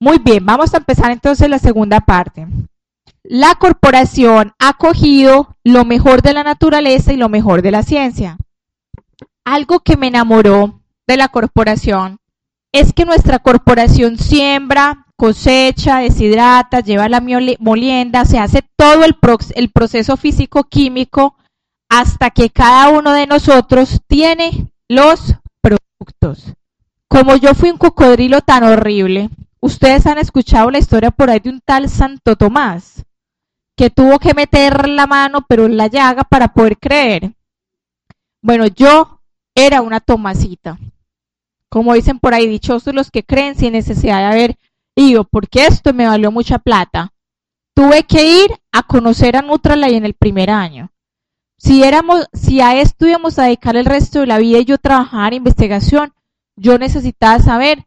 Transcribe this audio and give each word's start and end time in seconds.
Muy 0.00 0.18
bien, 0.18 0.46
vamos 0.46 0.74
a 0.74 0.78
empezar 0.78 1.10
entonces 1.10 1.48
la 1.50 1.58
segunda 1.58 2.00
parte. 2.00 2.46
La 3.24 3.56
corporación 3.56 4.52
ha 4.58 4.74
cogido 4.74 5.56
lo 5.64 5.84
mejor 5.84 6.22
de 6.22 6.32
la 6.32 6.44
naturaleza 6.44 7.12
y 7.12 7.16
lo 7.16 7.28
mejor 7.28 7.62
de 7.62 7.72
la 7.72 7.82
ciencia. 7.82 8.38
Algo 9.44 9.80
que 9.80 9.96
me 9.96 10.06
enamoró 10.06 10.80
de 11.06 11.16
la 11.16 11.28
corporación 11.28 12.18
es 12.72 12.92
que 12.92 13.04
nuestra 13.04 13.40
corporación 13.40 14.18
siembra, 14.18 15.06
cosecha, 15.16 15.98
deshidrata, 15.98 16.80
lleva 16.80 17.08
la 17.08 17.20
molienda, 17.58 18.24
se 18.24 18.38
hace 18.38 18.62
todo 18.76 19.04
el, 19.04 19.16
el 19.56 19.70
proceso 19.70 20.16
físico-químico 20.16 21.34
hasta 21.88 22.30
que 22.30 22.50
cada 22.50 22.90
uno 22.90 23.12
de 23.12 23.26
nosotros 23.26 24.00
tiene 24.06 24.70
los 24.88 25.34
productos. 25.60 26.54
Como 27.08 27.36
yo 27.36 27.54
fui 27.54 27.70
un 27.70 27.78
cocodrilo 27.78 28.42
tan 28.42 28.62
horrible, 28.62 29.30
ustedes 29.60 30.06
han 30.06 30.18
escuchado 30.18 30.70
la 30.70 30.78
historia 30.78 31.10
por 31.10 31.30
ahí 31.30 31.40
de 31.40 31.50
un 31.50 31.60
tal 31.60 31.88
Santo 31.88 32.36
Tomás, 32.36 33.04
que 33.76 33.90
tuvo 33.90 34.18
que 34.18 34.34
meter 34.34 34.88
la 34.88 35.06
mano 35.06 35.44
pero 35.48 35.66
en 35.66 35.76
la 35.76 35.86
llaga 35.86 36.24
para 36.24 36.48
poder 36.48 36.78
creer. 36.78 37.32
Bueno, 38.42 38.66
yo 38.66 39.20
era 39.54 39.82
una 39.82 40.00
Tomasita. 40.00 40.78
Como 41.68 41.94
dicen 41.94 42.18
por 42.18 42.34
ahí, 42.34 42.46
dichosos 42.46 42.94
los 42.94 43.10
que 43.10 43.24
creen 43.24 43.56
sin 43.56 43.72
necesidad 43.72 44.18
de 44.18 44.24
haber 44.24 44.58
ido, 44.94 45.24
porque 45.24 45.66
esto 45.66 45.92
me 45.92 46.06
valió 46.06 46.32
mucha 46.32 46.58
plata. 46.58 47.12
Tuve 47.74 48.04
que 48.04 48.44
ir 48.44 48.50
a 48.72 48.82
conocer 48.82 49.36
a 49.36 49.42
Nutralay 49.42 49.94
en 49.94 50.04
el 50.04 50.14
primer 50.14 50.50
año. 50.50 50.90
Si 51.58 51.82
éramos, 51.82 52.26
si 52.32 52.60
a 52.60 52.80
esto 52.80 53.06
íbamos 53.06 53.38
a 53.38 53.44
dedicar 53.44 53.76
el 53.76 53.84
resto 53.84 54.20
de 54.20 54.26
la 54.26 54.38
vida 54.38 54.58
y 54.58 54.64
yo 54.64 54.78
trabajar 54.78 55.32
en 55.32 55.38
investigación, 55.38 56.12
yo 56.56 56.78
necesitaba 56.78 57.40
saber 57.40 57.84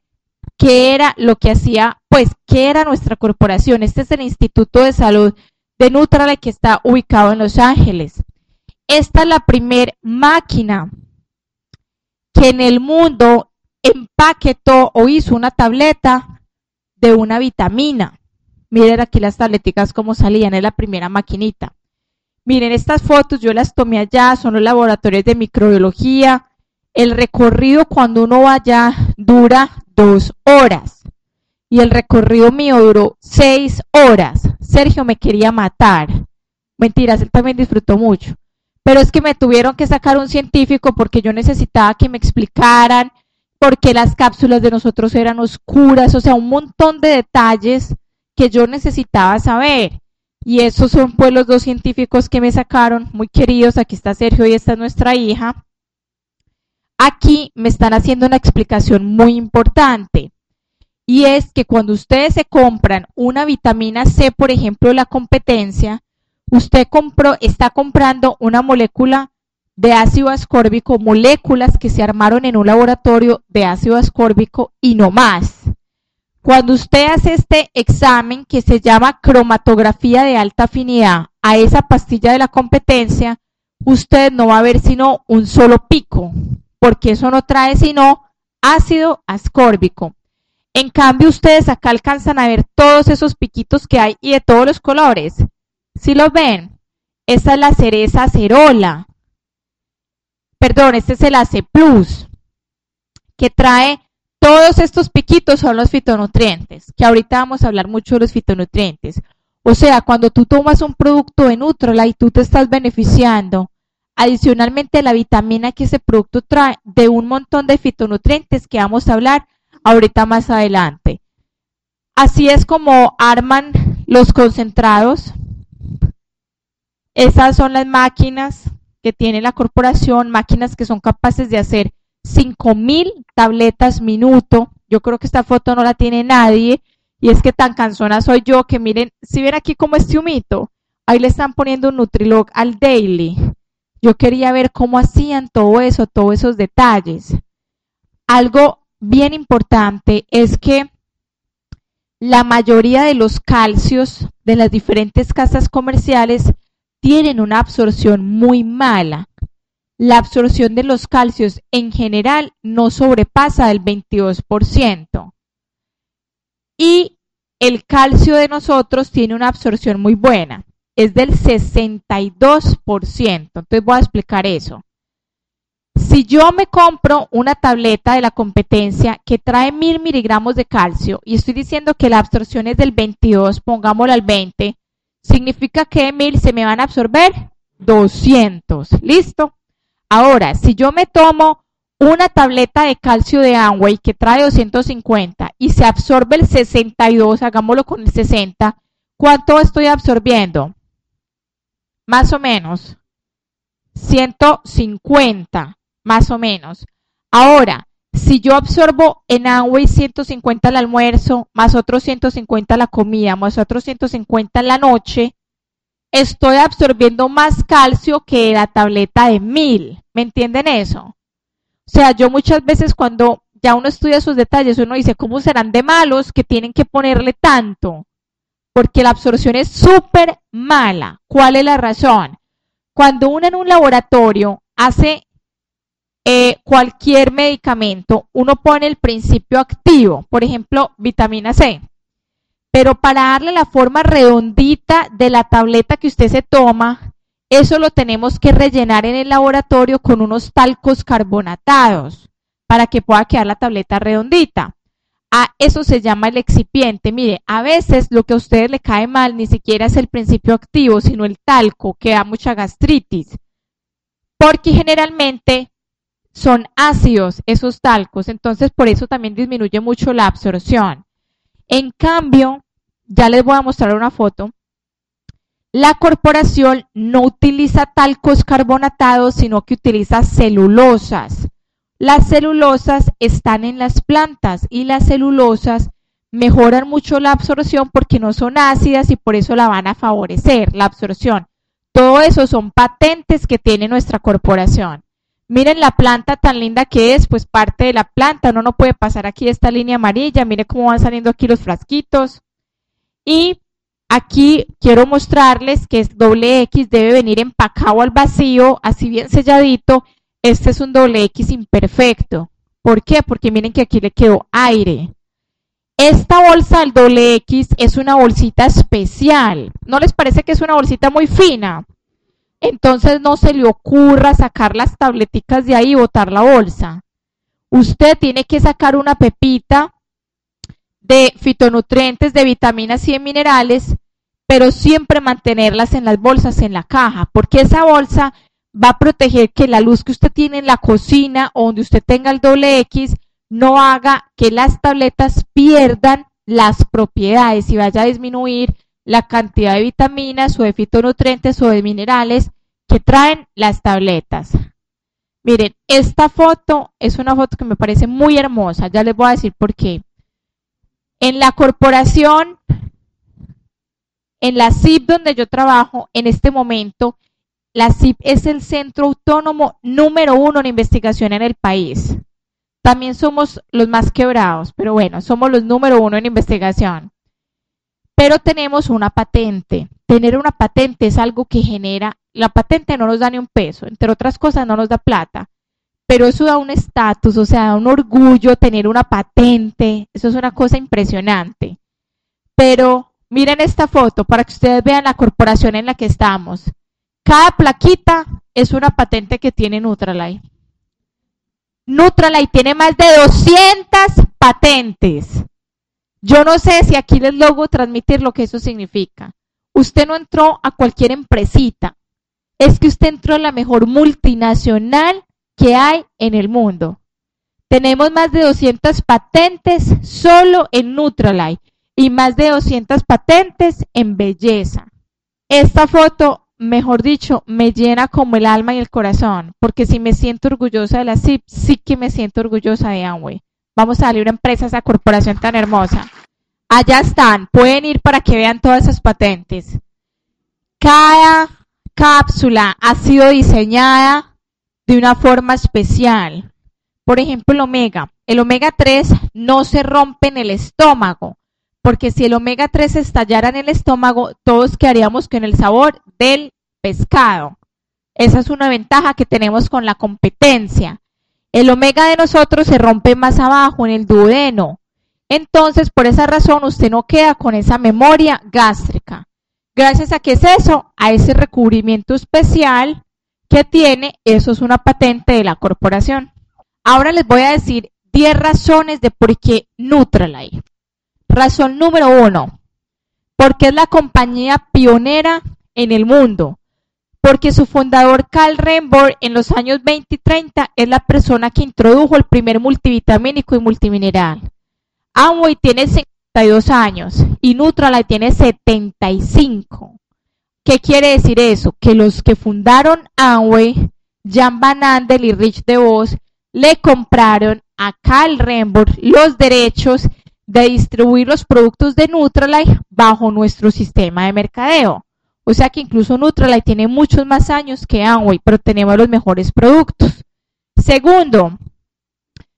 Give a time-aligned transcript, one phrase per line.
[0.62, 3.82] qué era lo que hacía, pues, qué era nuestra corporación.
[3.82, 5.34] Este es el Instituto de Salud
[5.80, 8.24] de Nutralay que está ubicado en Los Ángeles.
[8.88, 10.92] Esta es la primer máquina
[12.32, 16.44] que en el mundo empaquetó o hizo una tableta
[16.96, 18.20] de una vitamina.
[18.70, 21.74] Miren aquí las tableticas como salían, es la primera maquinita.
[22.46, 26.51] Miren, estas fotos yo las tomé allá, son los laboratorios de microbiología.
[26.94, 31.04] El recorrido cuando uno va allá dura dos horas.
[31.70, 34.42] Y el recorrido mío duró seis horas.
[34.60, 36.10] Sergio me quería matar.
[36.78, 38.36] Mentiras, él también disfrutó mucho.
[38.84, 43.12] Pero es que me tuvieron que sacar un científico porque yo necesitaba que me explicaran
[43.60, 47.96] por qué las cápsulas de nosotros eran oscuras, o sea, un montón de detalles
[48.36, 50.02] que yo necesitaba saber.
[50.44, 54.48] Y esos son pues los dos científicos que me sacaron, muy queridos, aquí está Sergio
[54.48, 55.64] y esta es nuestra hija.
[57.04, 60.32] Aquí me están haciendo una explicación muy importante.
[61.08, 66.04] Y es que cuando ustedes se compran una vitamina C, por ejemplo, la competencia,
[66.52, 66.88] usted
[67.40, 69.32] está comprando una molécula
[69.76, 75.10] de ácido ascórbico, moléculas que se armaron en un laboratorio de ácido ascórbico y no
[75.10, 75.72] más.
[76.44, 82.32] Cuando usted hace este examen que se llama cromatografía de alta afinidad a esa pastilla
[82.32, 83.40] de la competencia,
[83.84, 86.32] usted no va a ver sino un solo pico,
[86.82, 88.24] porque eso no trae sino
[88.60, 90.16] ácido ascórbico.
[90.74, 94.66] En cambio, ustedes acá alcanzan a ver todos esos piquitos que hay y de todos
[94.66, 95.36] los colores.
[95.94, 96.80] Si lo ven,
[97.28, 99.08] esta es la cereza acerola.
[100.58, 102.28] Perdón, este es el AC Plus,
[103.38, 104.00] que trae
[104.40, 109.22] todos estos piquitos son los fitonutrientes, que ahorita vamos a hablar mucho de los fitonutrientes.
[109.64, 113.71] O sea, cuando tú tomas un producto de Nutrola y tú te estás beneficiando
[114.22, 119.16] adicionalmente la vitamina que ese producto trae de un montón de fitonutrientes que vamos a
[119.16, 119.48] hablar
[119.84, 121.22] ahorita más adelante.
[122.16, 123.72] Así es como arman
[124.06, 125.34] los concentrados.
[127.16, 128.70] Esas son las máquinas
[129.02, 131.92] que tiene la corporación, máquinas que son capaces de hacer
[132.24, 134.72] 5000 tabletas minuto.
[134.88, 136.84] Yo creo que esta foto no la tiene nadie.
[137.20, 140.72] Y es que tan cansona soy yo que miren, si ven aquí como este humito,
[141.08, 143.36] ahí le están poniendo un Nutrilog al daily.
[144.02, 147.36] Yo quería ver cómo hacían todo eso, todos esos detalles.
[148.28, 150.90] Algo bien importante es que
[152.20, 156.54] la mayoría de los calcios de las diferentes casas comerciales
[157.02, 159.28] tienen una absorción muy mala
[160.02, 165.36] la absorción de los calcios en general no sobrepasa el 22%.
[166.76, 167.20] Y
[167.60, 170.66] el calcio de nosotros tiene una absorción muy buena,
[171.04, 173.28] es del 62%.
[173.28, 174.82] Entonces voy a explicar eso.
[175.96, 181.20] Si yo me compro una tableta de la competencia que trae mil miligramos de calcio
[181.26, 184.78] y estoy diciendo que la absorción es del 22, pongámoslo al 20,
[185.22, 187.34] significa que de mil se me van a absorber
[187.80, 189.02] 200.
[189.02, 189.54] ¿Listo?
[190.10, 191.64] Ahora, si yo me tomo
[192.00, 197.84] una tableta de calcio de Amway que trae 250 y se absorbe el 62, hagámoslo
[197.84, 198.78] con el 60,
[199.18, 200.74] ¿cuánto estoy absorbiendo?
[202.12, 202.98] Más o menos.
[203.96, 206.86] 150, más o menos.
[207.32, 213.58] Ahora, si yo absorbo en Amway 150 al almuerzo, más otros 150 la comida, más
[213.58, 215.36] otros 150 en la noche,
[216.12, 220.04] estoy absorbiendo más calcio que la tableta de mil.
[220.14, 221.16] ¿Me entienden eso?
[221.86, 225.72] O sea, yo muchas veces cuando ya uno estudia esos detalles, uno dice, ¿cómo serán
[225.72, 228.06] de malos que tienen que ponerle tanto?
[228.74, 231.22] Porque la absorción es súper mala.
[231.28, 232.38] ¿Cuál es la razón?
[232.94, 235.28] Cuando uno en un laboratorio hace
[236.26, 241.82] eh, cualquier medicamento, uno pone el principio activo, por ejemplo, vitamina C.
[242.72, 247.14] Pero para darle la forma redondita de la tableta que usted se toma,
[247.50, 252.30] eso lo tenemos que rellenar en el laboratorio con unos talcos carbonatados
[252.66, 254.78] para que pueda quedar la tableta redondita.
[255.64, 257.12] Eso se llama el excipiente.
[257.12, 260.56] Mire, a veces lo que a ustedes le cae mal ni siquiera es el principio
[260.56, 263.38] activo, sino el talco, que da mucha gastritis.
[264.38, 265.72] Porque generalmente
[266.34, 271.06] son ácidos esos talcos, entonces por eso también disminuye mucho la absorción.
[271.68, 272.66] En cambio,
[273.06, 274.50] ya les voy a mostrar una foto.
[275.72, 281.48] La corporación no utiliza talcos carbonatados, sino que utiliza celulosas.
[282.02, 285.92] Las celulosas están en las plantas y las celulosas
[286.32, 290.76] mejoran mucho la absorción porque no son ácidas y por eso la van a favorecer,
[290.76, 291.46] la absorción.
[291.92, 295.04] Todo eso son patentes que tiene nuestra corporación.
[295.48, 298.96] Miren la planta tan linda que es, pues parte de la planta, uno no puede
[298.96, 302.42] pasar aquí esta línea amarilla, miren cómo van saliendo aquí los frasquitos.
[303.24, 303.62] Y
[304.10, 310.04] aquí quiero mostrarles que es doble X debe venir empacado al vacío, así bien selladito,
[310.42, 312.50] este es un doble X imperfecto.
[312.82, 313.22] ¿Por qué?
[313.24, 315.14] Porque miren que aquí le quedó aire.
[315.98, 319.72] Esta bolsa del doble X es una bolsita especial.
[319.86, 321.86] ¿No les parece que es una bolsita muy fina?
[322.60, 327.02] Entonces no se le ocurra sacar las tableticas de ahí y botar la bolsa.
[327.70, 329.94] Usted tiene que sacar una pepita
[331.02, 333.96] de fitonutrientes, de vitaminas y de minerales,
[334.48, 338.34] pero siempre mantenerlas en las bolsas, en la caja, porque esa bolsa
[338.74, 342.04] va a proteger que la luz que usted tiene en la cocina o donde usted
[342.06, 343.16] tenga el doble X
[343.50, 348.74] no haga que las tabletas pierdan las propiedades y vaya a disminuir
[349.06, 352.52] la cantidad de vitaminas o de fitonutrientes o de minerales
[352.88, 354.52] que traen las tabletas.
[355.44, 359.32] Miren, esta foto es una foto que me parece muy hermosa, ya les voy a
[359.32, 360.04] decir por qué.
[361.20, 362.60] En la corporación,
[364.40, 367.18] en la CIP donde yo trabajo, en este momento,
[367.74, 372.18] la CIP es el centro autónomo número uno en investigación en el país.
[372.84, 377.12] También somos los más quebrados, pero bueno, somos los número uno en investigación.
[378.16, 379.88] Pero tenemos una patente.
[380.06, 383.88] Tener una patente es algo que genera, la patente no nos da ni un peso,
[383.88, 385.50] entre otras cosas no nos da plata,
[386.08, 390.36] pero eso da un estatus, o sea, da un orgullo tener una patente, eso es
[390.36, 391.78] una cosa impresionante.
[392.56, 396.66] Pero miren esta foto para que ustedes vean la corporación en la que estamos.
[397.24, 400.50] Cada plaquita es una patente que tiene Nutralite.
[401.86, 405.44] Nutralite tiene más de 200 patentes.
[406.22, 409.32] Yo no sé si aquí les logro transmitir lo que eso significa.
[409.74, 411.98] Usted no entró a cualquier empresita.
[412.58, 415.24] Es que usted entró en la mejor multinacional
[415.56, 417.00] que hay en el mundo.
[417.68, 424.88] Tenemos más de 200 patentes solo en Nutralite y más de 200 patentes en belleza.
[425.48, 430.14] Esta foto mejor dicho, me llena como el alma y el corazón, porque si me
[430.14, 433.42] siento orgullosa de la CIP, sí que me siento orgullosa de Amway.
[433.76, 436.08] Vamos a darle una empresa a esa corporación tan hermosa.
[436.70, 439.80] Allá están, pueden ir para que vean todas esas patentes.
[440.78, 441.50] Cada
[441.96, 444.36] cápsula ha sido diseñada
[444.86, 446.54] de una forma especial.
[447.06, 448.12] Por ejemplo, el omega.
[448.28, 451.38] El omega 3 no se rompe en el estómago,
[451.82, 456.54] porque si el omega 3 estallara en el estómago, todos quedaríamos con el sabor del
[456.82, 457.58] pescado.
[458.14, 461.02] Esa es una ventaja que tenemos con la competencia.
[461.52, 464.80] El omega de nosotros se rompe más abajo, en el duodeno.
[465.28, 469.28] Entonces, por esa razón, usted no queda con esa memoria gástrica.
[469.76, 473.04] Gracias a que es eso, a ese recubrimiento especial
[473.50, 476.32] que tiene, eso es una patente de la corporación.
[476.84, 480.71] Ahora les voy a decir 10 razones de por qué Nutralite.
[481.32, 482.60] Razón número uno,
[483.38, 485.42] porque es la compañía pionera
[485.76, 486.60] en el mundo.
[487.22, 491.64] Porque su fundador Carl Renborg en los años 20 y 30 es la persona que
[491.64, 494.42] introdujo el primer multivitamínico y multimineral.
[495.14, 499.96] Amway tiene 52 años y Nutralite tiene 75.
[500.66, 501.74] ¿Qué quiere decir eso?
[501.80, 503.90] Que los que fundaron Amway,
[504.30, 506.18] Jan Van Andel y Rich DeVos,
[506.52, 510.10] le compraron a Carl Renborg los derechos
[510.52, 515.06] de distribuir los productos de Nutralite bajo nuestro sistema de mercadeo.
[515.46, 519.52] O sea que incluso Nutralite tiene muchos más años que Amway, pero tenemos los mejores
[519.54, 520.26] productos.
[520.76, 521.58] Segundo,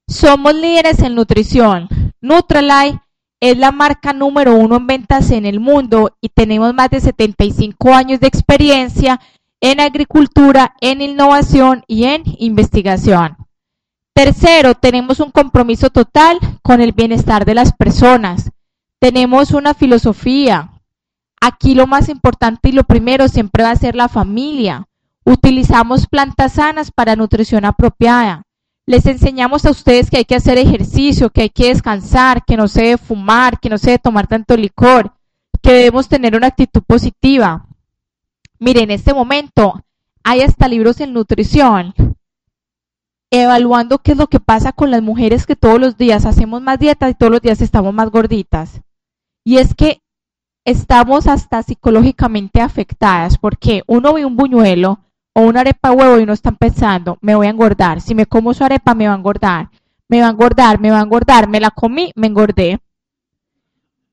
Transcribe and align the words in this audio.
somos 0.08 0.56
líderes 0.56 1.00
en 1.00 1.14
nutrición. 1.14 1.88
Nutralite 2.20 3.00
es 3.40 3.58
la 3.58 3.72
marca 3.72 4.12
número 4.12 4.56
uno 4.56 4.78
en 4.78 4.88
ventas 4.88 5.30
en 5.30 5.46
el 5.46 5.60
mundo 5.60 6.18
y 6.20 6.30
tenemos 6.30 6.74
más 6.74 6.90
de 6.90 7.00
75 7.00 7.94
años 7.94 8.20
de 8.20 8.28
experiencia 8.28 9.20
en 9.62 9.80
agricultura, 9.80 10.74
en 10.82 11.02
innovación 11.02 11.84
y 11.88 12.06
en 12.06 12.24
investigación. 12.40 13.38
Tercero, 14.14 14.76
tenemos 14.76 15.20
un 15.20 15.32
compromiso 15.32 15.90
total 15.90 16.38
con 16.62 16.82
el 16.82 16.92
bienestar 16.92 17.46
de 17.46 17.56
las 17.56 17.74
personas. 17.74 18.52
Tenemos 19.00 19.52
una 19.52 19.74
filosofía. 19.74 20.70
Aquí 21.42 21.74
lo 21.74 21.88
más 21.88 22.10
importante 22.10 22.70
y 22.70 22.74
lo 22.74 22.84
primero 22.84 23.28
siempre 23.28 23.64
va 23.64 23.72
a 23.72 23.76
ser 23.76 23.96
la 23.96 24.08
familia. 24.08 24.88
Utilizamos 25.26 26.06
plantas 26.06 26.54
sanas 26.54 26.92
para 26.92 27.16
nutrición 27.16 27.66
apropiada. 27.66 28.44
Les 28.86 29.06
enseñamos 29.08 29.66
a 29.66 29.72
ustedes 29.72 30.12
que 30.12 30.18
hay 30.18 30.26
que 30.26 30.36
hacer 30.36 30.60
ejercicio, 30.60 31.32
que 31.32 31.44
hay 31.44 31.50
que 31.50 31.70
descansar, 31.70 32.46
que 32.46 32.56
no 32.56 32.68
se 32.68 32.84
debe 32.84 32.98
fumar, 32.98 33.60
que 33.60 33.70
no 33.70 33.80
se 33.80 33.92
debe 33.92 34.00
tomar 34.00 34.28
tanto 34.28 34.56
licor, 34.56 35.12
que 35.62 35.72
debemos 35.72 36.08
tener 36.08 36.36
una 36.36 36.48
actitud 36.48 36.84
positiva. 36.86 37.66
Miren, 38.60 38.86
en 38.86 38.92
este 38.92 39.14
momento 39.14 39.84
hay 40.24 40.42
hasta 40.42 40.68
libros 40.68 41.00
en 41.00 41.14
nutrición 41.14 41.96
evaluando 43.42 43.98
qué 43.98 44.12
es 44.12 44.18
lo 44.18 44.28
que 44.28 44.40
pasa 44.40 44.74
con 44.74 44.92
las 44.92 45.02
mujeres 45.02 45.48
que 45.48 45.56
todos 45.56 45.80
los 45.80 45.98
días 45.98 46.26
hacemos 46.26 46.62
más 46.62 46.78
dieta 46.78 47.10
y 47.10 47.16
todos 47.16 47.32
los 47.32 47.42
días 47.42 47.62
estamos 47.62 47.92
más 47.92 48.12
gorditas. 48.12 48.82
Y 49.44 49.58
es 49.58 49.74
que 49.74 50.02
estamos 50.66 51.26
hasta 51.26 51.64
psicológicamente 51.64 52.62
afectadas 52.62 53.40
porque 53.40 53.82
uno 53.88 54.14
ve 54.14 54.26
un 54.26 54.36
buñuelo 54.36 55.00
o 55.34 55.42
una 55.42 55.62
arepa 55.62 55.92
huevo 55.92 56.20
y 56.20 56.24
uno 56.24 56.34
está 56.34 56.52
pensando, 56.52 57.18
me 57.22 57.34
voy 57.34 57.48
a 57.48 57.50
engordar, 57.50 58.02
si 58.02 58.14
me 58.14 58.28
como 58.28 58.54
su 58.54 58.64
arepa 58.64 58.94
me 58.94 59.08
va 59.08 59.14
a 59.14 59.18
engordar, 59.18 59.72
me 60.08 60.22
va 60.22 60.28
a 60.28 60.32
engordar, 60.32 60.80
me 60.80 60.92
va 60.92 61.00
a 61.00 61.04
engordar, 61.04 61.50
me 61.50 61.60
la 61.60 61.72
comí, 61.72 62.12
me 62.16 62.28
engordé. 62.28 62.80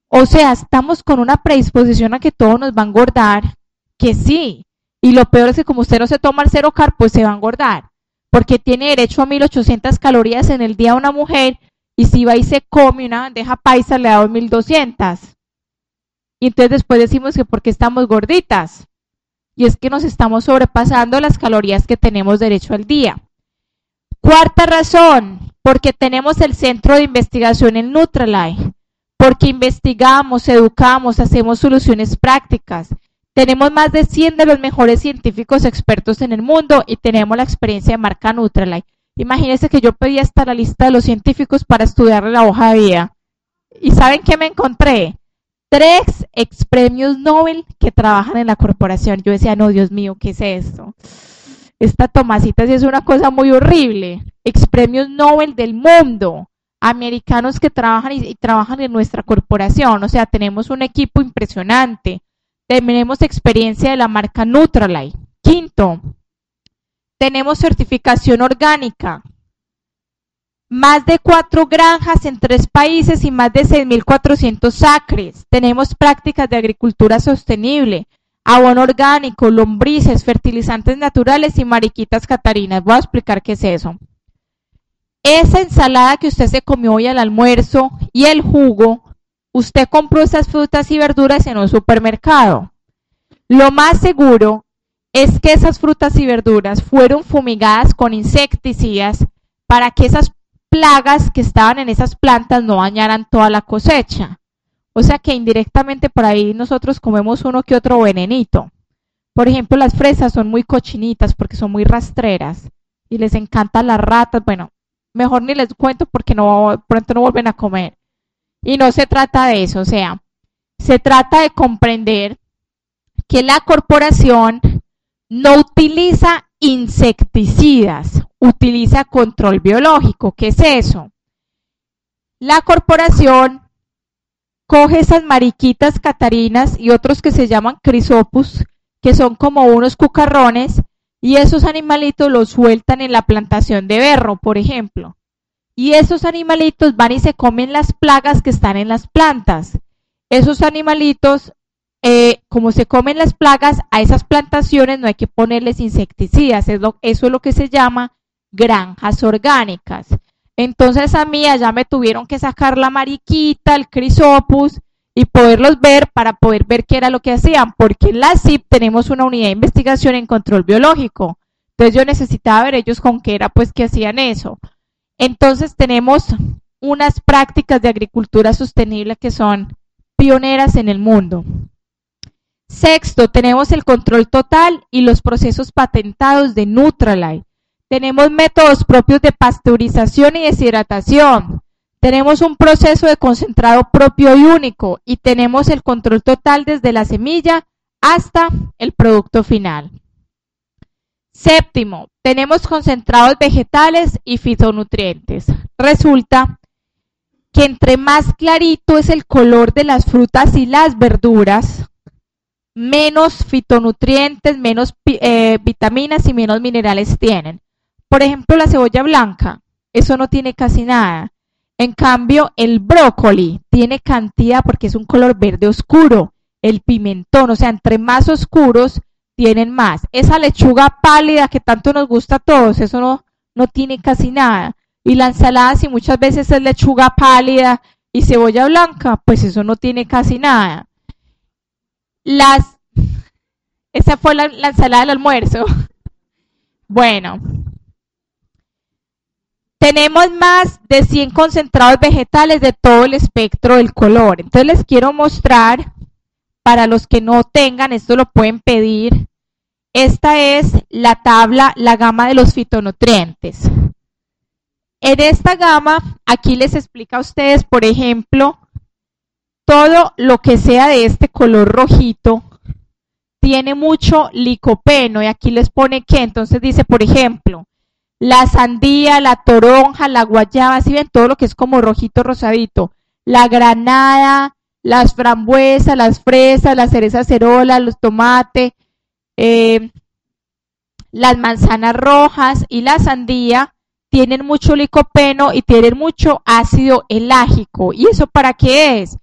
O 0.08 0.24
sea, 0.24 0.52
estamos 0.52 1.02
con 1.02 1.20
una 1.20 1.36
predisposición 1.36 2.14
a 2.14 2.20
que 2.20 2.32
todo 2.32 2.56
nos 2.56 2.72
va 2.72 2.82
a 2.82 2.86
engordar, 2.86 3.54
que 3.98 4.14
sí. 4.14 4.64
Y 5.02 5.12
lo 5.12 5.26
peor 5.26 5.50
es 5.50 5.56
que 5.56 5.64
como 5.64 5.82
usted 5.82 5.98
no 5.98 6.06
se 6.06 6.18
toma 6.18 6.42
el 6.42 6.50
cero 6.50 6.72
car, 6.72 6.94
pues 6.96 7.12
se 7.12 7.22
va 7.22 7.32
a 7.32 7.34
engordar 7.34 7.89
porque 8.30 8.58
tiene 8.58 8.90
derecho 8.90 9.22
a 9.22 9.26
1800 9.26 9.98
calorías 9.98 10.50
en 10.50 10.62
el 10.62 10.76
día 10.76 10.94
una 10.94 11.12
mujer 11.12 11.58
y 11.96 12.06
si 12.06 12.24
va 12.24 12.36
y 12.36 12.44
se 12.44 12.62
come 12.62 13.06
una 13.06 13.22
bandeja 13.22 13.56
paisa 13.56 13.98
le 13.98 14.08
da 14.08 14.26
1200. 14.26 15.18
Y 16.40 16.46
entonces 16.46 16.70
después 16.70 16.98
decimos 16.98 17.34
que 17.34 17.44
porque 17.44 17.70
estamos 17.70 18.06
gorditas. 18.06 18.86
Y 19.54 19.66
es 19.66 19.76
que 19.76 19.90
nos 19.90 20.04
estamos 20.04 20.44
sobrepasando 20.44 21.20
las 21.20 21.36
calorías 21.36 21.86
que 21.86 21.98
tenemos 21.98 22.40
derecho 22.40 22.72
al 22.72 22.86
día. 22.86 23.20
Cuarta 24.20 24.64
razón, 24.64 25.52
porque 25.62 25.92
tenemos 25.92 26.40
el 26.40 26.54
centro 26.54 26.94
de 26.94 27.02
investigación 27.02 27.76
en 27.76 27.92
Nutralife, 27.92 28.72
porque 29.18 29.48
investigamos, 29.48 30.48
educamos, 30.48 31.20
hacemos 31.20 31.58
soluciones 31.58 32.16
prácticas, 32.16 32.94
tenemos 33.34 33.70
más 33.70 33.92
de 33.92 34.04
100 34.04 34.36
de 34.36 34.46
los 34.46 34.58
mejores 34.58 35.00
científicos 35.00 35.64
expertos 35.64 36.20
en 36.20 36.32
el 36.32 36.42
mundo 36.42 36.82
y 36.86 36.96
tenemos 36.96 37.36
la 37.36 37.44
experiencia 37.44 37.92
de 37.92 37.98
marca 37.98 38.32
Nutralight. 38.32 38.84
Imagínense 39.16 39.68
que 39.68 39.80
yo 39.80 39.92
pedí 39.92 40.18
hasta 40.18 40.44
la 40.44 40.54
lista 40.54 40.86
de 40.86 40.90
los 40.90 41.04
científicos 41.04 41.64
para 41.64 41.84
estudiar 41.84 42.24
la 42.24 42.44
hoja 42.44 42.72
de 42.72 42.78
vida. 42.78 43.16
¿Y 43.80 43.92
saben 43.92 44.22
qué 44.22 44.36
me 44.36 44.46
encontré? 44.46 45.16
Tres 45.70 46.26
ex 46.32 46.64
premios 46.64 47.18
Nobel 47.18 47.64
que 47.78 47.92
trabajan 47.92 48.36
en 48.38 48.48
la 48.48 48.56
corporación. 48.56 49.22
Yo 49.22 49.30
decía, 49.30 49.54
no, 49.54 49.68
Dios 49.68 49.92
mío, 49.92 50.16
¿qué 50.18 50.30
es 50.30 50.40
esto? 50.40 50.94
Esta 51.78 52.08
Tomasita 52.08 52.66
sí 52.66 52.72
es 52.72 52.82
una 52.82 53.04
cosa 53.04 53.30
muy 53.30 53.52
horrible. 53.52 54.24
Ex 54.42 54.66
premios 54.66 55.08
Nobel 55.08 55.54
del 55.54 55.74
mundo. 55.74 56.48
Americanos 56.80 57.60
que 57.60 57.70
trabajan 57.70 58.12
y 58.12 58.34
trabajan 58.34 58.80
en 58.80 58.92
nuestra 58.92 59.22
corporación. 59.22 60.02
O 60.02 60.08
sea, 60.08 60.26
tenemos 60.26 60.70
un 60.70 60.82
equipo 60.82 61.20
impresionante 61.20 62.22
tenemos 62.70 63.20
experiencia 63.20 63.90
de 63.90 63.96
la 63.96 64.06
marca 64.06 64.44
Nutralite. 64.44 65.18
Quinto, 65.42 66.00
tenemos 67.18 67.58
certificación 67.58 68.42
orgánica. 68.42 69.24
Más 70.68 71.04
de 71.04 71.18
cuatro 71.18 71.66
granjas 71.66 72.24
en 72.26 72.38
tres 72.38 72.68
países 72.68 73.24
y 73.24 73.32
más 73.32 73.52
de 73.52 73.62
6.400 73.64 74.86
acres. 74.86 75.46
Tenemos 75.50 75.96
prácticas 75.96 76.48
de 76.48 76.58
agricultura 76.58 77.18
sostenible, 77.18 78.06
abono 78.44 78.82
orgánico, 78.82 79.50
lombrices, 79.50 80.22
fertilizantes 80.22 80.96
naturales 80.96 81.58
y 81.58 81.64
mariquitas 81.64 82.24
catarinas. 82.24 82.84
Voy 82.84 82.94
a 82.94 82.98
explicar 82.98 83.42
qué 83.42 83.52
es 83.52 83.64
eso. 83.64 83.96
Esa 85.24 85.60
ensalada 85.60 86.18
que 86.18 86.28
usted 86.28 86.46
se 86.46 86.62
comió 86.62 86.94
hoy 86.94 87.08
al 87.08 87.18
almuerzo 87.18 87.90
y 88.12 88.26
el 88.26 88.42
jugo 88.42 89.09
usted 89.52 89.88
compró 89.88 90.22
esas 90.22 90.48
frutas 90.48 90.90
y 90.90 90.98
verduras 90.98 91.46
en 91.46 91.58
un 91.58 91.68
supermercado. 91.68 92.72
Lo 93.48 93.70
más 93.70 93.98
seguro 93.98 94.64
es 95.12 95.40
que 95.40 95.52
esas 95.52 95.78
frutas 95.78 96.16
y 96.16 96.26
verduras 96.26 96.82
fueron 96.82 97.24
fumigadas 97.24 97.94
con 97.94 98.14
insecticidas 98.14 99.26
para 99.66 99.90
que 99.90 100.06
esas 100.06 100.32
plagas 100.68 101.30
que 101.32 101.40
estaban 101.40 101.78
en 101.80 101.88
esas 101.88 102.14
plantas 102.14 102.62
no 102.62 102.76
dañaran 102.76 103.26
toda 103.28 103.50
la 103.50 103.60
cosecha. 103.60 104.38
O 104.92 105.02
sea 105.02 105.18
que 105.18 105.34
indirectamente 105.34 106.08
por 106.10 106.24
ahí 106.24 106.54
nosotros 106.54 107.00
comemos 107.00 107.44
uno 107.44 107.62
que 107.62 107.74
otro 107.74 108.00
venenito. 108.00 108.70
Por 109.34 109.48
ejemplo, 109.48 109.76
las 109.76 109.94
fresas 109.94 110.32
son 110.32 110.48
muy 110.48 110.62
cochinitas 110.62 111.34
porque 111.34 111.56
son 111.56 111.70
muy 111.70 111.84
rastreras 111.84 112.70
y 113.08 113.18
les 113.18 113.34
encantan 113.34 113.86
las 113.86 114.00
ratas. 114.00 114.42
Bueno, 114.44 114.70
mejor 115.14 115.42
ni 115.42 115.54
les 115.54 115.74
cuento 115.74 116.06
porque 116.06 116.34
no 116.34 116.84
pronto 116.88 117.14
no 117.14 117.20
vuelven 117.22 117.46
a 117.46 117.52
comer. 117.52 117.96
Y 118.62 118.76
no 118.76 118.92
se 118.92 119.06
trata 119.06 119.46
de 119.46 119.62
eso, 119.62 119.80
o 119.80 119.84
sea, 119.84 120.22
se 120.78 120.98
trata 120.98 121.40
de 121.40 121.50
comprender 121.50 122.38
que 123.26 123.42
la 123.42 123.60
corporación 123.60 124.60
no 125.28 125.54
utiliza 125.56 126.46
insecticidas, 126.58 128.22
utiliza 128.38 129.04
control 129.04 129.60
biológico. 129.60 130.32
¿Qué 130.32 130.48
es 130.48 130.60
eso? 130.60 131.10
La 132.38 132.60
corporación 132.62 133.62
coge 134.66 135.00
esas 135.00 135.24
mariquitas 135.24 136.00
catarinas 136.00 136.78
y 136.78 136.90
otros 136.90 137.22
que 137.22 137.30
se 137.30 137.48
llaman 137.48 137.78
crisopus, 137.82 138.64
que 139.02 139.14
son 139.14 139.34
como 139.34 139.64
unos 139.64 139.96
cucarrones, 139.96 140.82
y 141.20 141.36
esos 141.36 141.64
animalitos 141.64 142.30
los 142.30 142.50
sueltan 142.50 143.00
en 143.00 143.12
la 143.12 143.22
plantación 143.22 143.88
de 143.88 143.98
berro, 143.98 144.36
por 144.36 144.58
ejemplo. 144.58 145.16
Y 145.80 145.94
esos 145.94 146.26
animalitos 146.26 146.94
van 146.94 147.12
y 147.12 147.20
se 147.20 147.32
comen 147.32 147.72
las 147.72 147.94
plagas 147.94 148.42
que 148.42 148.50
están 148.50 148.76
en 148.76 148.88
las 148.88 149.06
plantas. 149.06 149.78
Esos 150.28 150.60
animalitos, 150.60 151.54
eh, 152.02 152.42
como 152.50 152.70
se 152.70 152.84
comen 152.84 153.16
las 153.16 153.32
plagas, 153.32 153.78
a 153.90 154.02
esas 154.02 154.24
plantaciones 154.24 155.00
no 155.00 155.06
hay 155.06 155.14
que 155.14 155.26
ponerles 155.26 155.80
insecticidas. 155.80 156.68
eso 156.68 156.98
es 157.00 157.22
lo 157.32 157.40
que 157.40 157.52
se 157.52 157.70
llama 157.70 158.12
granjas 158.52 159.22
orgánicas. 159.22 160.08
Entonces 160.54 161.14
a 161.14 161.24
mí 161.24 161.46
allá 161.46 161.72
me 161.72 161.86
tuvieron 161.86 162.26
que 162.26 162.38
sacar 162.38 162.76
la 162.76 162.90
mariquita, 162.90 163.74
el 163.74 163.88
crisopus 163.88 164.80
y 165.14 165.24
poderlos 165.24 165.80
ver 165.80 166.08
para 166.12 166.34
poder 166.34 166.64
ver 166.64 166.84
qué 166.84 166.98
era 166.98 167.08
lo 167.08 167.20
que 167.20 167.32
hacían, 167.32 167.72
porque 167.78 168.10
en 168.10 168.20
la 168.20 168.36
CIP 168.36 168.66
tenemos 168.68 169.08
una 169.08 169.24
unidad 169.24 169.46
de 169.46 169.52
investigación 169.52 170.14
en 170.14 170.26
control 170.26 170.62
biológico. 170.62 171.38
Entonces 171.70 171.94
yo 171.94 172.04
necesitaba 172.04 172.64
ver 172.64 172.74
ellos 172.74 173.00
con 173.00 173.22
qué 173.22 173.34
era 173.34 173.48
pues 173.48 173.72
que 173.72 173.84
hacían 173.84 174.18
eso. 174.18 174.58
Entonces 175.20 175.76
tenemos 175.76 176.28
unas 176.80 177.20
prácticas 177.20 177.82
de 177.82 177.90
agricultura 177.90 178.54
sostenible 178.54 179.16
que 179.16 179.30
son 179.30 179.76
pioneras 180.16 180.76
en 180.76 180.88
el 180.88 180.98
mundo. 180.98 181.44
Sexto, 182.70 183.28
tenemos 183.28 183.70
el 183.70 183.84
control 183.84 184.28
total 184.28 184.82
y 184.90 185.02
los 185.02 185.20
procesos 185.20 185.72
patentados 185.72 186.54
de 186.54 186.64
Nutralite. 186.64 187.44
Tenemos 187.88 188.30
métodos 188.30 188.82
propios 188.84 189.20
de 189.20 189.32
pasteurización 189.32 190.36
y 190.36 190.44
deshidratación. 190.44 191.60
Tenemos 192.00 192.40
un 192.40 192.56
proceso 192.56 193.06
de 193.06 193.18
concentrado 193.18 193.90
propio 193.92 194.34
y 194.34 194.44
único 194.44 195.00
y 195.04 195.18
tenemos 195.18 195.68
el 195.68 195.82
control 195.82 196.22
total 196.22 196.64
desde 196.64 196.94
la 196.94 197.04
semilla 197.04 197.66
hasta 198.00 198.48
el 198.78 198.92
producto 198.92 199.44
final. 199.44 199.90
Séptimo, 201.40 202.08
tenemos 202.22 202.68
concentrados 202.68 203.34
vegetales 203.40 204.18
y 204.26 204.36
fitonutrientes. 204.36 205.46
Resulta 205.78 206.60
que 207.50 207.64
entre 207.64 207.96
más 207.96 208.34
clarito 208.34 208.98
es 208.98 209.08
el 209.08 209.24
color 209.24 209.72
de 209.72 209.84
las 209.84 210.04
frutas 210.04 210.54
y 210.54 210.66
las 210.66 210.98
verduras, 210.98 211.86
menos 212.74 213.42
fitonutrientes, 213.42 214.58
menos 214.58 214.92
eh, 215.06 215.58
vitaminas 215.62 216.28
y 216.28 216.34
menos 216.34 216.60
minerales 216.60 217.18
tienen. 217.18 217.62
Por 218.10 218.22
ejemplo, 218.22 218.58
la 218.58 218.66
cebolla 218.66 219.02
blanca, 219.02 219.62
eso 219.94 220.18
no 220.18 220.28
tiene 220.28 220.52
casi 220.52 220.84
nada. 220.84 221.32
En 221.78 221.94
cambio, 221.94 222.52
el 222.56 222.80
brócoli 222.80 223.62
tiene 223.70 223.98
cantidad 224.00 224.62
porque 224.62 224.88
es 224.88 224.94
un 224.94 225.06
color 225.06 225.38
verde 225.38 225.68
oscuro. 225.68 226.34
El 226.60 226.82
pimentón, 226.82 227.48
o 227.48 227.56
sea, 227.56 227.70
entre 227.70 227.96
más 227.96 228.28
oscuros, 228.28 229.00
tienen 229.40 229.70
más. 229.70 230.02
Esa 230.12 230.38
lechuga 230.38 230.98
pálida 231.02 231.48
que 231.48 231.60
tanto 231.60 231.94
nos 231.94 232.06
gusta 232.06 232.34
a 232.34 232.40
todos, 232.40 232.78
eso 232.78 233.00
no, 233.00 233.24
no 233.54 233.68
tiene 233.68 233.98
casi 233.98 234.30
nada. 234.30 234.76
Y 235.02 235.14
la 235.14 235.28
ensalada, 235.28 235.76
si 235.76 235.88
muchas 235.88 236.18
veces 236.18 236.50
es 236.50 236.60
lechuga 236.60 237.14
pálida 237.16 237.80
y 238.12 238.20
cebolla 238.20 238.66
blanca, 238.66 239.16
pues 239.24 239.42
eso 239.42 239.64
no 239.64 239.76
tiene 239.76 240.06
casi 240.06 240.38
nada. 240.38 240.88
Las, 242.22 242.76
esa 243.94 244.18
fue 244.18 244.34
la, 244.34 244.48
la 244.48 244.68
ensalada 244.68 245.04
del 245.04 245.10
almuerzo. 245.10 245.64
Bueno, 246.92 247.40
Tenemos 249.78 250.28
más 250.32 250.80
de 250.88 251.04
100 251.04 251.30
concentrados 251.30 252.00
vegetales 252.00 252.60
de 252.60 252.72
todo 252.72 253.04
el 253.04 253.14
espectro 253.14 253.76
del 253.76 253.94
color. 253.94 254.40
Entonces 254.40 254.66
les 254.66 254.84
quiero 254.84 255.12
mostrar, 255.12 255.94
para 256.64 256.88
los 256.88 257.06
que 257.06 257.20
no 257.20 257.44
tengan, 257.44 257.92
esto 257.92 258.16
lo 258.16 258.26
pueden 258.26 258.58
pedir. 258.58 259.29
Esta 259.92 260.38
es 260.38 260.72
la 260.88 261.16
tabla, 261.22 261.72
la 261.76 261.96
gama 261.96 262.28
de 262.28 262.34
los 262.34 262.54
fitonutrientes. 262.54 263.70
En 265.00 265.20
esta 265.20 265.56
gama, 265.56 266.18
aquí 266.26 266.56
les 266.56 266.74
explica 266.74 267.16
a 267.16 267.20
ustedes, 267.20 267.64
por 267.64 267.84
ejemplo, 267.84 268.58
todo 269.64 270.12
lo 270.16 270.38
que 270.38 270.58
sea 270.58 270.88
de 270.88 271.06
este 271.06 271.28
color 271.28 271.68
rojito 271.68 272.42
tiene 273.40 273.74
mucho 273.74 274.28
licopeno 274.32 275.22
y 275.22 275.26
aquí 275.26 275.50
les 275.50 275.70
pone 275.70 276.02
que, 276.02 276.22
entonces 276.22 276.60
dice, 276.60 276.84
por 276.84 277.02
ejemplo, 277.02 277.64
la 278.20 278.46
sandía, 278.46 279.20
la 279.20 279.36
toronja, 279.36 280.06
la 280.08 280.24
guayaba, 280.24 280.82
si 280.82 280.92
ven 280.92 281.08
todo 281.10 281.28
lo 281.28 281.36
que 281.36 281.46
es 281.46 281.54
como 281.54 281.80
rojito 281.80 282.22
rosadito, 282.22 282.92
la 283.24 283.48
granada, 283.48 284.56
las 284.82 285.14
frambuesas, 285.14 285.96
las 285.96 286.20
fresas, 286.20 286.76
las 286.76 286.90
cerezas 286.90 287.26
cerolas, 287.26 287.80
los 287.80 287.98
tomates, 287.98 288.72
eh, 289.42 289.90
las 291.12 291.38
manzanas 291.38 291.96
rojas 291.96 292.66
y 292.68 292.82
la 292.82 292.98
sandía 292.98 293.74
tienen 294.10 294.44
mucho 294.44 294.76
licopeno 294.76 295.54
y 295.54 295.62
tienen 295.62 295.96
mucho 295.96 296.42
ácido 296.44 297.04
elágico. 297.08 297.94
¿Y 297.94 298.06
eso 298.06 298.26
para 298.26 298.52
qué 298.52 299.00
es? 299.00 299.16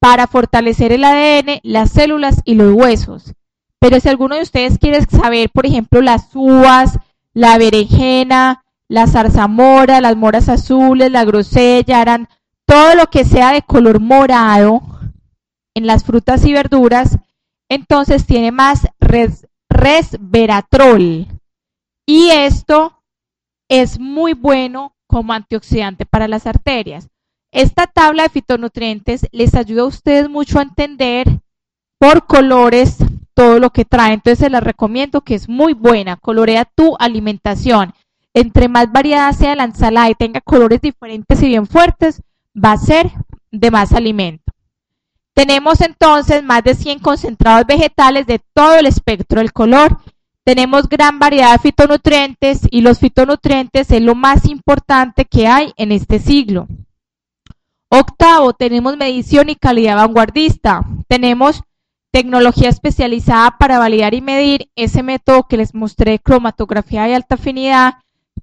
Para 0.00 0.26
fortalecer 0.26 0.90
el 0.90 1.04
ADN, 1.04 1.60
las 1.62 1.92
células 1.92 2.42
y 2.44 2.56
los 2.56 2.72
huesos. 2.72 3.32
Pero 3.78 4.00
si 4.00 4.08
alguno 4.08 4.34
de 4.34 4.42
ustedes 4.42 4.76
quiere 4.76 5.02
saber, 5.02 5.50
por 5.50 5.66
ejemplo, 5.66 6.00
las 6.00 6.34
uvas, 6.34 6.98
la 7.32 7.56
berenjena, 7.56 8.64
la 8.88 9.06
zarzamora, 9.06 10.00
las 10.00 10.16
moras 10.16 10.48
azules, 10.48 11.12
la 11.12 11.24
grosella, 11.24 12.00
harán 12.00 12.28
todo 12.66 12.96
lo 12.96 13.06
que 13.06 13.24
sea 13.24 13.52
de 13.52 13.62
color 13.62 14.00
morado 14.00 14.82
en 15.74 15.86
las 15.86 16.02
frutas 16.02 16.44
y 16.44 16.52
verduras, 16.52 17.18
entonces 17.68 18.26
tiene 18.26 18.50
más 18.50 18.88
resveratrol. 19.80 21.26
Y 22.06 22.30
esto 22.30 23.02
es 23.68 23.98
muy 23.98 24.34
bueno 24.34 24.94
como 25.06 25.32
antioxidante 25.32 26.06
para 26.06 26.28
las 26.28 26.46
arterias. 26.46 27.08
Esta 27.52 27.86
tabla 27.86 28.24
de 28.24 28.28
fitonutrientes 28.28 29.26
les 29.32 29.54
ayuda 29.54 29.82
a 29.82 29.86
ustedes 29.86 30.28
mucho 30.28 30.58
a 30.58 30.62
entender 30.62 31.26
por 31.98 32.26
colores 32.26 32.98
todo 33.34 33.58
lo 33.58 33.70
que 33.70 33.84
trae. 33.84 34.12
Entonces 34.12 34.38
se 34.38 34.50
las 34.50 34.62
recomiendo 34.62 35.22
que 35.22 35.34
es 35.34 35.48
muy 35.48 35.72
buena. 35.72 36.16
Colorea 36.16 36.64
tu 36.64 36.96
alimentación. 36.98 37.94
Entre 38.34 38.68
más 38.68 38.92
variada 38.92 39.32
sea 39.32 39.56
la 39.56 39.64
ensalada 39.64 40.10
y 40.10 40.14
tenga 40.14 40.40
colores 40.40 40.80
diferentes 40.80 41.42
y 41.42 41.48
bien 41.48 41.66
fuertes, 41.66 42.22
va 42.54 42.72
a 42.72 42.76
ser 42.76 43.10
de 43.50 43.70
más 43.70 43.92
alimento. 43.92 44.49
Tenemos 45.40 45.80
entonces 45.80 46.42
más 46.42 46.62
de 46.62 46.74
100 46.74 46.98
concentrados 46.98 47.66
vegetales 47.66 48.26
de 48.26 48.40
todo 48.52 48.74
el 48.74 48.84
espectro 48.84 49.40
del 49.40 49.54
color 49.54 49.98
tenemos 50.44 50.88
gran 50.88 51.18
variedad 51.18 51.52
de 51.52 51.58
fitonutrientes 51.58 52.60
y 52.70 52.80
los 52.80 52.98
fitonutrientes 52.98 53.90
es 53.90 54.02
lo 54.02 54.14
más 54.14 54.46
importante 54.46 55.24
que 55.24 55.46
hay 55.46 55.72
en 55.76 55.92
este 55.92 56.18
siglo. 56.18 56.66
Octavo, 57.88 58.52
tenemos 58.52 58.96
medición 58.96 59.48
y 59.48 59.56
calidad 59.56 59.96
vanguardista. 59.96 60.84
Tenemos 61.08 61.62
tecnología 62.10 62.68
especializada 62.68 63.56
para 63.58 63.78
validar 63.78 64.12
y 64.12 64.22
medir 64.22 64.70
ese 64.74 65.02
método 65.02 65.46
que 65.46 65.56
les 65.56 65.74
mostré, 65.74 66.18
cromatografía 66.18 67.04
de 67.04 67.14
alta 67.14 67.36
afinidad. 67.36 67.94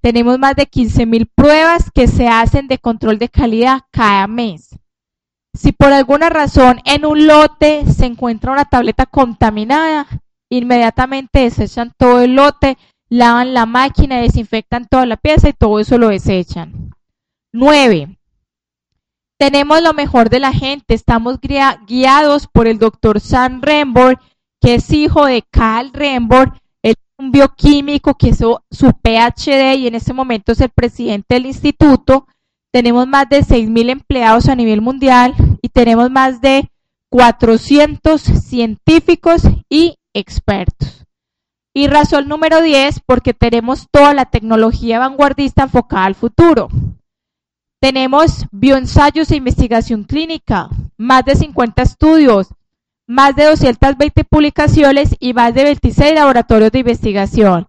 Tenemos 0.01 0.39
más 0.39 0.55
de 0.55 0.67
15.000 0.67 1.29
pruebas 1.35 1.91
que 1.93 2.07
se 2.07 2.27
hacen 2.27 2.67
de 2.67 2.77
control 2.77 3.19
de 3.19 3.29
calidad 3.29 3.81
cada 3.91 4.27
mes. 4.27 4.69
Si 5.57 5.71
por 5.71 5.91
alguna 5.91 6.29
razón 6.29 6.81
en 6.85 7.03
un 7.03 7.25
lote 7.25 7.83
se 7.91 8.05
encuentra 8.05 8.51
una 8.51 8.65
tableta 8.65 9.07
contaminada, 9.07 10.05
inmediatamente 10.49 11.39
desechan 11.39 11.93
todo 11.97 12.21
el 12.21 12.35
lote, 12.35 12.77
lavan 13.09 13.55
la 13.55 13.65
máquina, 13.65 14.19
desinfectan 14.19 14.85
toda 14.85 15.07
la 15.07 15.17
pieza 15.17 15.49
y 15.49 15.53
todo 15.53 15.79
eso 15.79 15.97
lo 15.97 16.09
desechan. 16.09 16.91
9. 17.53 18.19
Tenemos 19.39 19.81
lo 19.81 19.93
mejor 19.93 20.29
de 20.29 20.39
la 20.39 20.53
gente, 20.53 20.93
estamos 20.93 21.39
guiados 21.87 22.47
por 22.47 22.67
el 22.67 22.77
doctor 22.77 23.19
Sam 23.19 23.61
Rembor, 23.61 24.19
que 24.61 24.75
es 24.75 24.91
hijo 24.91 25.25
de 25.25 25.41
Carl 25.41 25.91
Rembor, 25.91 26.53
es 26.83 26.95
un 27.17 27.31
bioquímico 27.31 28.13
que 28.13 28.29
hizo 28.29 28.63
su 28.69 28.91
PhD 28.91 29.75
y 29.75 29.87
en 29.87 29.95
este 29.95 30.13
momento 30.13 30.51
es 30.51 30.61
el 30.61 30.69
presidente 30.69 31.33
del 31.33 31.47
instituto. 31.47 32.27
Tenemos 32.71 33.07
más 33.07 33.27
de 33.27 33.39
6.000 33.39 33.89
empleados 33.89 34.49
a 34.49 34.55
nivel 34.55 34.81
mundial 34.81 35.33
y 35.61 35.69
tenemos 35.69 36.09
más 36.11 36.41
de 36.41 36.69
400 37.09 38.21
científicos 38.21 39.41
y 39.69 39.95
expertos. 40.13 41.05
Y 41.73 41.87
razón 41.87 42.27
número 42.27 42.61
10, 42.61 43.01
porque 43.05 43.33
tenemos 43.33 43.87
toda 43.91 44.13
la 44.13 44.25
tecnología 44.25 44.99
vanguardista 44.99 45.63
enfocada 45.63 46.05
al 46.05 46.15
futuro. 46.15 46.69
Tenemos 47.79 48.47
bioensayos 48.51 49.29
e 49.29 49.35
investigación 49.35 50.03
clínica, 50.03 50.69
más 50.97 51.23
de 51.25 51.35
50 51.35 51.83
estudios, 51.83 52.47
más 53.05 53.35
de 53.35 53.45
220 53.45 54.23
publicaciones 54.23 55.15
y 55.19 55.33
más 55.33 55.53
de 55.53 55.65
26 55.65 56.15
laboratorios 56.15 56.71
de 56.71 56.79
investigación. 56.79 57.67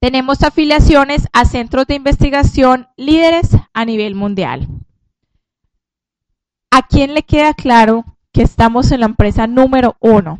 Tenemos 0.00 0.42
afiliaciones 0.42 1.26
a 1.32 1.44
centros 1.44 1.86
de 1.86 1.94
investigación 1.94 2.88
líderes 2.96 3.50
a 3.72 3.84
nivel 3.84 4.14
mundial. 4.14 4.68
¿A 6.70 6.82
quién 6.82 7.14
le 7.14 7.22
queda 7.22 7.54
claro 7.54 8.04
que 8.32 8.42
estamos 8.42 8.92
en 8.92 9.00
la 9.00 9.06
empresa 9.06 9.46
número 9.46 9.96
uno? 10.00 10.38